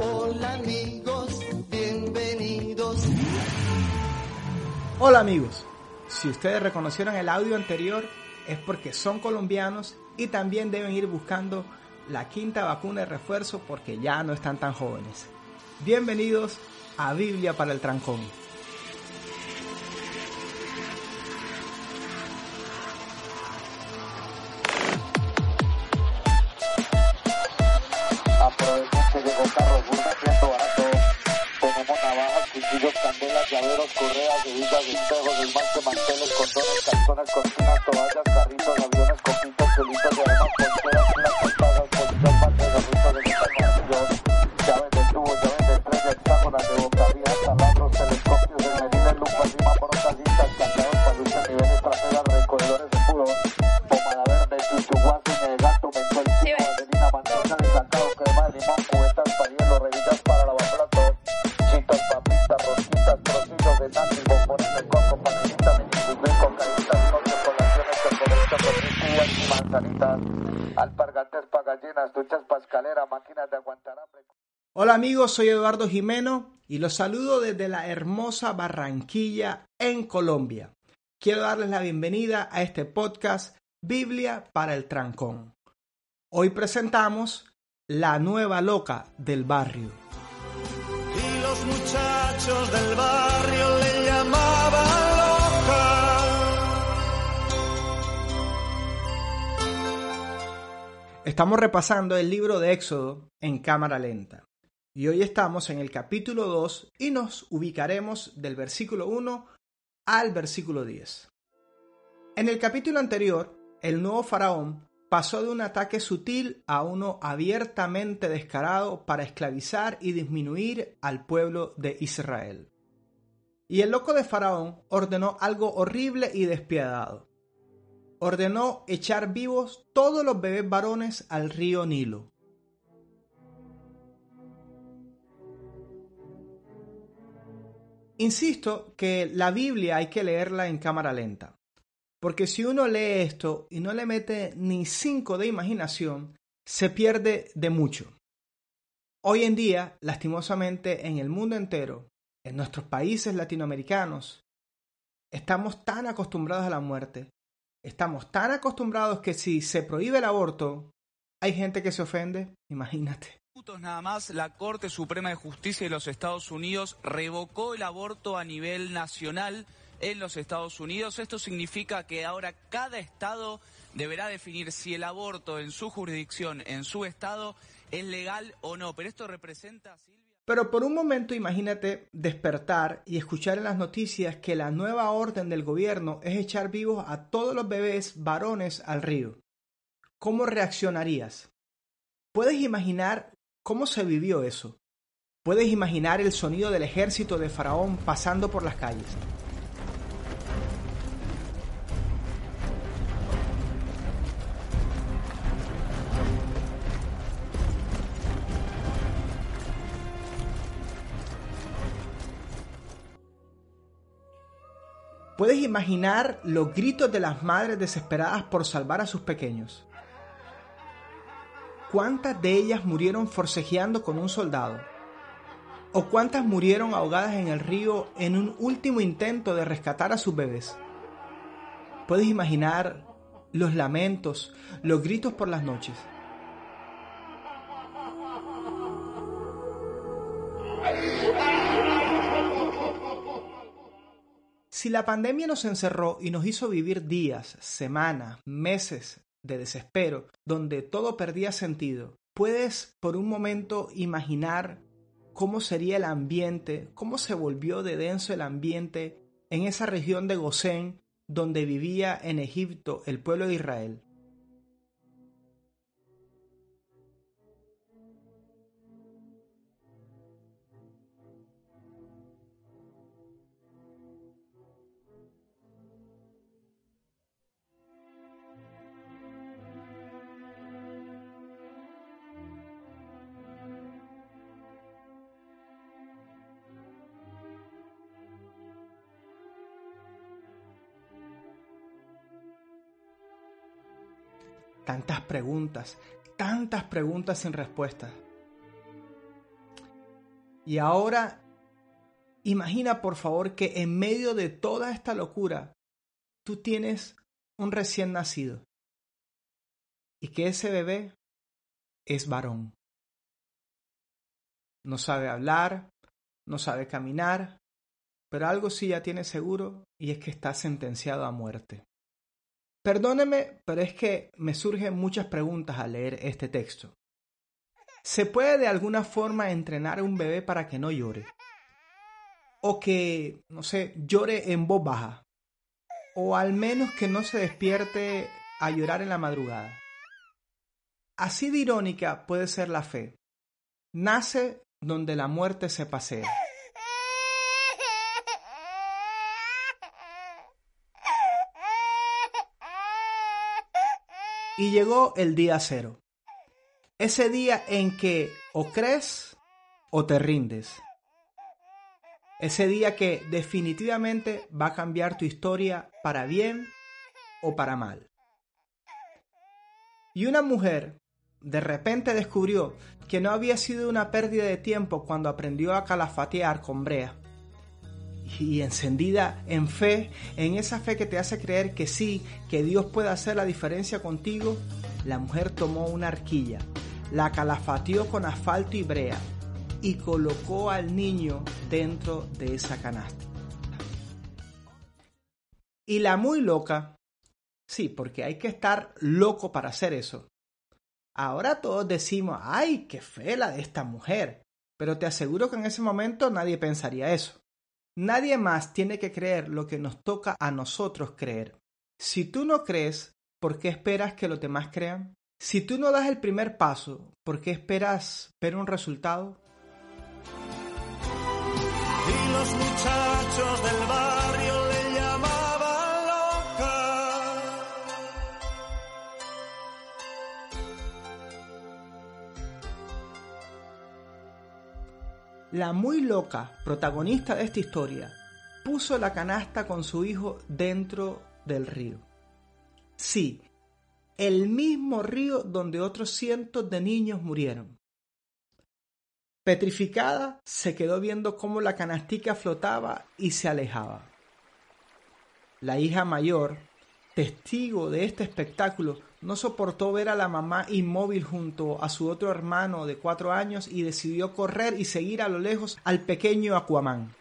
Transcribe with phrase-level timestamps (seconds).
[0.00, 1.40] Hola amigos,
[1.70, 3.04] bienvenidos.
[5.00, 5.66] Hola amigos,
[6.08, 8.04] si ustedes reconocieron el audio anterior
[8.46, 11.66] es porque son colombianos y también deben ir buscando
[12.08, 15.28] la quinta vacuna de refuerzo porque ya no están tan jóvenes.
[15.80, 16.58] Bienvenidos
[16.96, 18.18] a Biblia para el Trancón.
[28.40, 30.82] Aprovechen que llegó Carrefour siendo barato.
[31.60, 38.78] Tenemos navajas, cuchillos, candelas, llaveros, correas, bebidas, espejos, esmalte, manteles, condones, calzones, cortinas, toallas, carritos,
[38.78, 40.27] aviones, copitas, celitos y
[69.80, 74.22] tortillas y manzanitas, alpargates para gallinas, duchas para escalera, máquinas de aguantar hambre.
[74.74, 80.72] Hola amigos, soy Eduardo Jimeno y los saludo desde la hermosa Barranquilla en Colombia.
[81.20, 85.54] Quiero darles la bienvenida a este podcast Biblia para el Trancón.
[86.30, 87.46] Hoy presentamos
[87.88, 89.90] La nueva loca del barrio.
[91.16, 93.87] Y los muchachos del barrio le
[101.28, 104.48] Estamos repasando el libro de Éxodo en cámara lenta.
[104.94, 109.44] Y hoy estamos en el capítulo 2 y nos ubicaremos del versículo 1
[110.06, 111.28] al versículo 10.
[112.34, 118.30] En el capítulo anterior, el nuevo faraón pasó de un ataque sutil a uno abiertamente
[118.30, 122.70] descarado para esclavizar y disminuir al pueblo de Israel.
[123.68, 127.27] Y el loco de faraón ordenó algo horrible y despiadado.
[128.20, 132.32] Ordenó echar vivos todos los bebés varones al río Nilo.
[138.16, 141.56] Insisto que la Biblia hay que leerla en cámara lenta,
[142.20, 146.36] porque si uno lee esto y no le mete ni cinco de imaginación,
[146.66, 148.18] se pierde de mucho.
[149.24, 152.08] Hoy en día, lastimosamente, en el mundo entero,
[152.44, 154.44] en nuestros países latinoamericanos,
[155.32, 157.30] estamos tan acostumbrados a la muerte,
[157.82, 160.90] estamos tan acostumbrados que si se prohíbe el aborto,
[161.40, 163.40] hay gente que se ofende, imagínate.
[163.80, 168.44] nada más, la Corte Suprema de Justicia de los Estados Unidos revocó el aborto a
[168.44, 169.66] nivel nacional
[170.00, 171.18] en los Estados Unidos.
[171.18, 173.60] Esto significa que ahora cada estado
[173.94, 177.56] deberá definir si el aborto en su jurisdicción, en su estado,
[177.90, 178.94] es legal o no.
[178.94, 179.96] Pero esto representa.
[180.48, 185.50] Pero por un momento imagínate despertar y escuchar en las noticias que la nueva orden
[185.50, 189.42] del gobierno es echar vivos a todos los bebés varones al río.
[190.18, 191.52] ¿Cómo reaccionarías?
[192.32, 194.80] ¿Puedes imaginar cómo se vivió eso?
[195.42, 199.18] ¿Puedes imaginar el sonido del ejército de Faraón pasando por las calles?
[215.38, 219.86] ¿Puedes imaginar los gritos de las madres desesperadas por salvar a sus pequeños?
[221.92, 224.80] ¿Cuántas de ellas murieron forcejeando con un soldado?
[225.92, 230.34] ¿O cuántas murieron ahogadas en el río en un último intento de rescatar a sus
[230.34, 230.76] bebés?
[232.08, 233.04] ¿Puedes imaginar
[233.52, 234.52] los lamentos,
[234.82, 235.94] los gritos por las noches?
[244.80, 250.82] Si la pandemia nos encerró y nos hizo vivir días, semanas, meses de desespero, donde
[250.82, 254.80] todo perdía sentido, ¿puedes por un momento imaginar
[255.32, 259.18] cómo sería el ambiente, cómo se volvió de denso el ambiente
[259.50, 264.00] en esa región de Gosén donde vivía en Egipto el pueblo de Israel?
[294.88, 295.98] Tantas preguntas,
[296.38, 298.10] tantas preguntas sin respuesta.
[300.64, 301.42] Y ahora,
[302.42, 305.74] imagina por favor que en medio de toda esta locura,
[306.42, 307.16] tú tienes
[307.58, 308.64] un recién nacido
[310.22, 311.14] y que ese bebé
[312.06, 312.72] es varón.
[314.86, 315.90] No sabe hablar,
[316.46, 317.58] no sabe caminar,
[318.30, 321.87] pero algo sí ya tiene seguro y es que está sentenciado a muerte.
[322.88, 326.94] Perdóneme, pero es que me surgen muchas preguntas al leer este texto.
[328.02, 331.26] ¿Se puede de alguna forma entrenar a un bebé para que no llore?
[332.62, 335.22] O que, no sé, llore en voz baja.
[336.14, 338.26] O al menos que no se despierte
[338.58, 339.70] a llorar en la madrugada.
[341.18, 343.16] Así de irónica puede ser la fe.
[343.94, 346.26] Nace donde la muerte se pasea.
[354.58, 356.00] Y llegó el día cero.
[356.98, 359.36] Ese día en que o crees
[359.92, 360.82] o te rindes.
[362.40, 366.66] Ese día que definitivamente va a cambiar tu historia para bien
[367.40, 368.10] o para mal.
[370.12, 370.98] Y una mujer
[371.40, 372.74] de repente descubrió
[373.06, 377.14] que no había sido una pérdida de tiempo cuando aprendió a calafatear con brea
[378.38, 382.86] y encendida en fe, en esa fe que te hace creer que sí, que Dios
[382.86, 384.56] puede hacer la diferencia contigo,
[385.04, 386.58] la mujer tomó una arquilla,
[387.12, 389.18] la calafateó con asfalto y brea
[389.80, 393.24] y colocó al niño dentro de esa canasta.
[395.86, 396.96] Y la muy loca,
[397.66, 400.28] sí, porque hay que estar loco para hacer eso.
[401.14, 404.42] Ahora todos decimos, ay, qué fe la de esta mujer,
[404.76, 407.40] pero te aseguro que en ese momento nadie pensaría eso.
[408.00, 411.58] Nadie más tiene que creer lo que nos toca a nosotros creer.
[411.98, 415.16] Si tú no crees, ¿por qué esperas que los demás crean?
[415.40, 419.40] Si tú no das el primer paso, ¿por qué esperas ver un resultado?
[435.58, 438.12] La muy loca protagonista de esta historia
[438.64, 441.98] puso la canasta con su hijo dentro del río.
[442.94, 443.42] Sí,
[444.16, 447.76] el mismo río donde otros cientos de niños murieron.
[449.42, 454.08] Petrificada, se quedó viendo cómo la canastica flotaba y se alejaba.
[455.60, 456.58] La hija mayor,
[457.18, 462.30] testigo de este espectáculo, no soportó ver a la mamá inmóvil junto a su otro
[462.30, 467.12] hermano de cuatro años y decidió correr y seguir a lo lejos al pequeño Aquaman.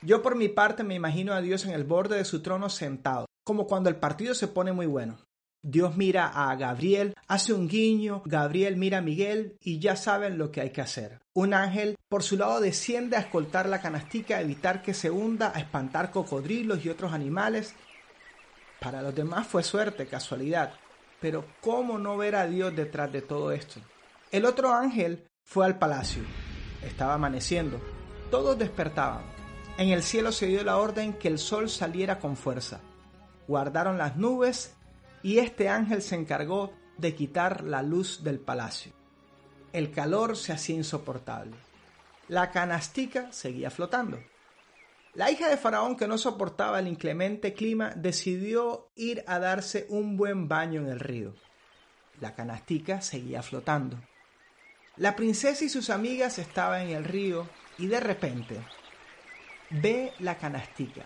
[0.00, 3.26] Yo por mi parte me imagino a Dios en el borde de su trono sentado,
[3.44, 5.18] como cuando el partido se pone muy bueno.
[5.64, 10.50] Dios mira a Gabriel, hace un guiño, Gabriel mira a Miguel y ya saben lo
[10.50, 11.20] que hay que hacer.
[11.34, 15.52] Un ángel por su lado desciende a escoltar la canastica, a evitar que se hunda,
[15.54, 17.76] a espantar cocodrilos y otros animales.
[18.80, 20.74] Para los demás fue suerte, casualidad.
[21.20, 23.80] Pero ¿cómo no ver a Dios detrás de todo esto?
[24.32, 26.24] El otro ángel fue al palacio.
[26.84, 27.80] Estaba amaneciendo.
[28.32, 29.22] Todos despertaban.
[29.78, 32.80] En el cielo se dio la orden que el sol saliera con fuerza.
[33.46, 34.74] Guardaron las nubes
[35.22, 38.92] y este ángel se encargó de quitar la luz del palacio.
[39.72, 41.56] El calor se hacía insoportable.
[42.28, 44.18] La canastica seguía flotando.
[45.14, 50.16] La hija de Faraón, que no soportaba el inclemente clima, decidió ir a darse un
[50.16, 51.34] buen baño en el río.
[52.20, 53.98] La canastica seguía flotando.
[54.96, 57.48] La princesa y sus amigas estaban en el río
[57.78, 58.58] y de repente
[59.70, 61.04] ve la canastica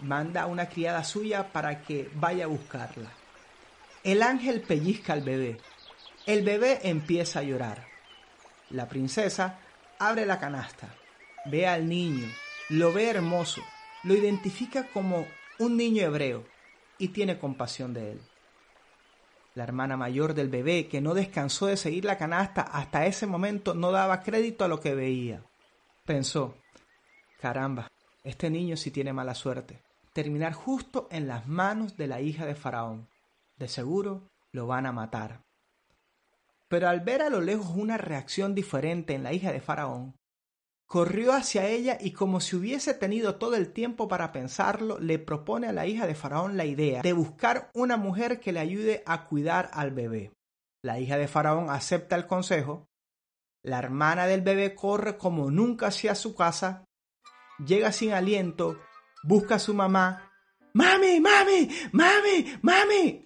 [0.00, 3.10] manda a una criada suya para que vaya a buscarla.
[4.04, 5.58] El ángel pellizca al bebé.
[6.26, 7.86] El bebé empieza a llorar.
[8.70, 9.58] La princesa
[9.98, 10.88] abre la canasta,
[11.46, 12.26] ve al niño,
[12.68, 13.62] lo ve hermoso,
[14.04, 15.26] lo identifica como
[15.58, 16.44] un niño hebreo.
[17.00, 18.20] y tiene compasión de él.
[19.54, 23.72] La hermana mayor del bebé, que no descansó de seguir la canasta hasta ese momento,
[23.72, 25.40] no daba crédito a lo que veía.
[26.04, 26.56] Pensó,
[27.40, 27.88] caramba,
[28.24, 29.78] este niño sí tiene mala suerte.
[30.18, 33.08] Terminar justo en las manos de la hija de Faraón.
[33.54, 35.44] De seguro lo van a matar.
[36.66, 40.16] Pero al ver a lo lejos una reacción diferente en la hija de Faraón,
[40.86, 45.68] corrió hacia ella y como si hubiese tenido todo el tiempo para pensarlo, le propone
[45.68, 49.28] a la hija de Faraón la idea de buscar una mujer que le ayude a
[49.28, 50.32] cuidar al bebé.
[50.82, 52.88] La hija de Faraón acepta el consejo,
[53.62, 56.84] la hermana del bebé corre como nunca hacia su casa,
[57.64, 58.80] llega sin aliento,
[59.24, 60.28] busca a su mamá,
[60.74, 63.24] ¡Mami, mami, mami, mami!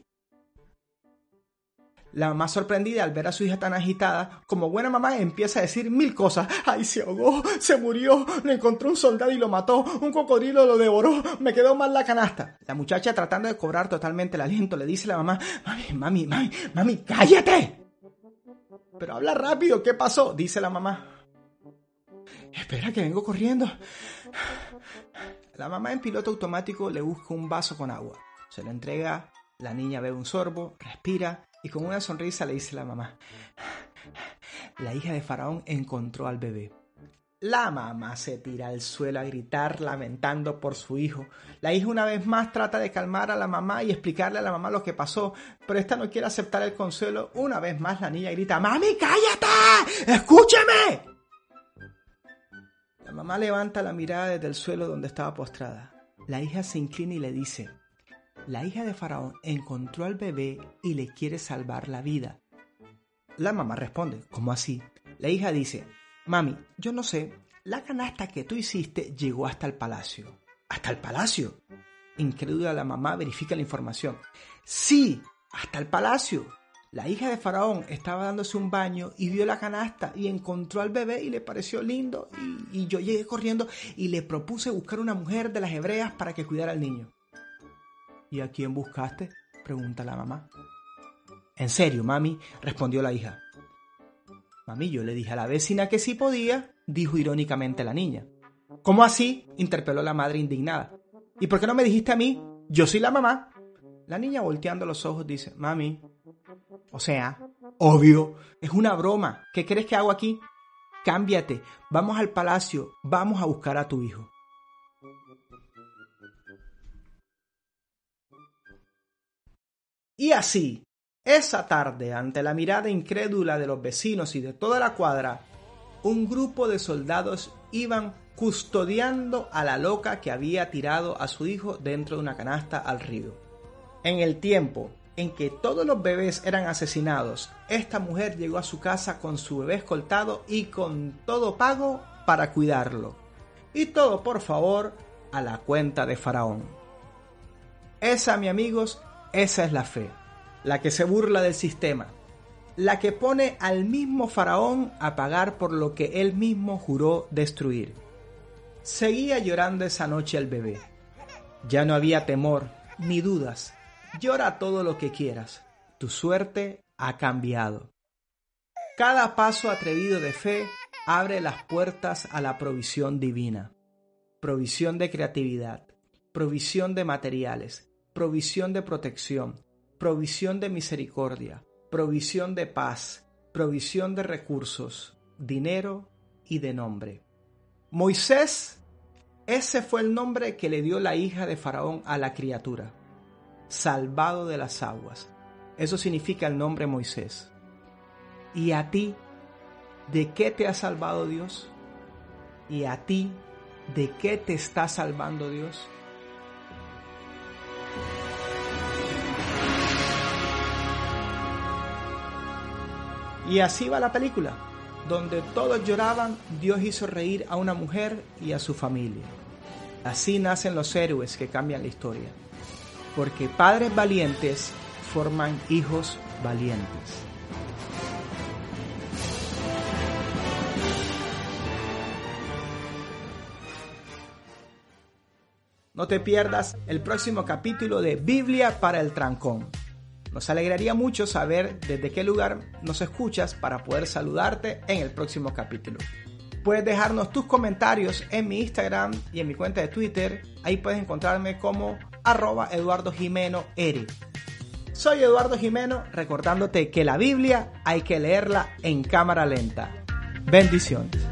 [2.15, 5.63] La mamá sorprendida al ver a su hija tan agitada, como buena mamá empieza a
[5.63, 6.47] decir mil cosas.
[6.67, 7.43] ¡Ay, se ahogó!
[7.59, 8.27] ¡Se murió!
[8.43, 9.85] ¡Lo encontró un soldado y lo mató!
[10.01, 11.23] ¡Un cocodrilo lo devoró!
[11.41, 12.59] ¡Me quedó mal la canasta!
[12.67, 16.27] La muchacha tratando de cobrar totalmente el aliento le dice a la mamá, ¡Mami, mami,
[16.27, 17.81] mami, mami, cállate!
[18.99, 20.35] Pero habla rápido, ¿qué pasó?
[20.35, 21.07] Dice la mamá.
[22.53, 23.67] Espera que vengo corriendo.
[25.57, 28.19] La mamá en piloto automático le busca un vaso con agua.
[28.49, 32.75] Se lo entrega, la niña bebe un sorbo, respira y con una sonrisa le dice
[32.75, 33.17] la mamá,
[34.79, 36.73] la hija de Faraón encontró al bebé.
[37.41, 41.27] La mamá se tira al suelo a gritar lamentando por su hijo.
[41.61, 44.53] La hija una vez más trata de calmar a la mamá y explicarle a la
[44.53, 45.35] mamá lo que pasó,
[45.67, 47.31] pero esta no quiere aceptar el consuelo.
[47.35, 50.13] Una vez más la niña grita, ¡Mami, cállate!
[50.13, 51.12] ¡Escúchame!
[53.23, 55.95] Mamá levanta la mirada desde el suelo donde estaba postrada.
[56.26, 57.71] La hija se inclina y le dice,
[58.49, 62.41] la hija de Faraón encontró al bebé y le quiere salvar la vida.
[63.37, 64.83] La mamá responde, ¿cómo así?
[65.19, 65.87] La hija dice,
[66.26, 70.41] Mami, yo no sé, la canasta que tú hiciste llegó hasta el palacio.
[70.69, 71.62] ¿Hasta el palacio?
[72.17, 74.19] Incrédula la mamá verifica la información.
[74.64, 76.45] Sí, hasta el palacio.
[76.93, 80.91] La hija de Faraón estaba dándose un baño y vio la canasta y encontró al
[80.91, 82.29] bebé y le pareció lindo
[82.71, 86.45] y, yo llegué corriendo y le propuse buscar una mujer de las hebreas para que
[86.45, 87.11] cuidara al niño.
[88.31, 89.31] ¿Y a quién buscaste?
[89.65, 90.51] pregunta la mamá.
[91.57, 93.41] En serio, mami, respondió la hija.
[94.67, 98.27] Mami, yo le dije a la vecina que sí podía, dijo irónicamente la niña.
[98.83, 99.47] ¿Cómo así?
[99.57, 100.95] interpeló la madre indignada.
[101.41, 102.43] ¿Y por qué no me dijiste a mí?
[102.69, 103.49] Yo soy la mamá.
[104.09, 106.03] La niña volteando los ojos dice, mami,
[106.93, 107.39] o sea,
[107.79, 109.45] obvio, es una broma.
[109.53, 110.39] ¿Qué crees que hago aquí?
[111.05, 114.31] Cámbiate, vamos al palacio, vamos a buscar a tu hijo.
[120.17, 120.85] Y así,
[121.25, 125.41] esa tarde, ante la mirada incrédula de los vecinos y de toda la cuadra,
[126.03, 131.79] un grupo de soldados iban custodiando a la loca que había tirado a su hijo
[131.79, 133.35] dentro de una canasta al río.
[134.05, 138.81] En el tiempo en que todos los bebés eran asesinados, esta mujer llegó a su
[138.81, 143.14] casa con su bebé escoltado y con todo pago para cuidarlo.
[143.75, 144.92] Y todo, por favor,
[145.33, 146.62] a la cuenta de Faraón.
[148.00, 149.00] Esa, mi amigos,
[149.33, 150.11] esa es la fe,
[150.64, 152.09] la que se burla del sistema,
[152.76, 157.95] la que pone al mismo faraón a pagar por lo que él mismo juró destruir.
[158.83, 160.81] Seguía llorando esa noche el bebé.
[161.69, 163.73] Ya no había temor ni dudas.
[164.21, 165.64] Llora todo lo que quieras.
[165.99, 167.90] Tu suerte ha cambiado.
[168.97, 170.66] Cada paso atrevido de fe
[171.07, 173.73] abre las puertas a la provisión divina.
[174.40, 175.87] Provisión de creatividad,
[176.33, 179.64] provisión de materiales, provisión de protección,
[179.99, 186.09] provisión de misericordia, provisión de paz, provisión de recursos, dinero
[186.45, 187.23] y de nombre.
[187.90, 188.81] Moisés,
[189.47, 192.92] ese fue el nombre que le dio la hija de Faraón a la criatura,
[193.73, 195.29] salvado de las aguas.
[195.79, 197.50] Eso significa el nombre Moisés.
[198.55, 199.14] ¿Y a ti,
[200.12, 201.71] de qué te ha salvado Dios?
[202.69, 203.33] ¿Y a ti,
[203.95, 205.88] de qué te está salvando Dios?
[213.49, 214.52] Y así va la película.
[215.09, 219.25] Donde todos lloraban, Dios hizo reír a una mujer y a su familia.
[220.05, 222.29] Así nacen los héroes que cambian la historia.
[223.14, 224.73] Porque padres valientes
[225.12, 227.23] forman hijos valientes.
[235.95, 239.69] No te pierdas el próximo capítulo de Biblia para el Trancón.
[240.33, 245.52] Nos alegraría mucho saber desde qué lugar nos escuchas para poder saludarte en el próximo
[245.52, 245.99] capítulo.
[246.64, 250.42] Puedes dejarnos tus comentarios en mi Instagram y en mi cuenta de Twitter.
[250.62, 253.64] Ahí puedes encontrarme como arroba Eduardo Jimeno.
[254.93, 260.05] Soy Eduardo Jimeno recordándote que la Biblia hay que leerla en cámara lenta.
[260.45, 261.32] Bendiciones.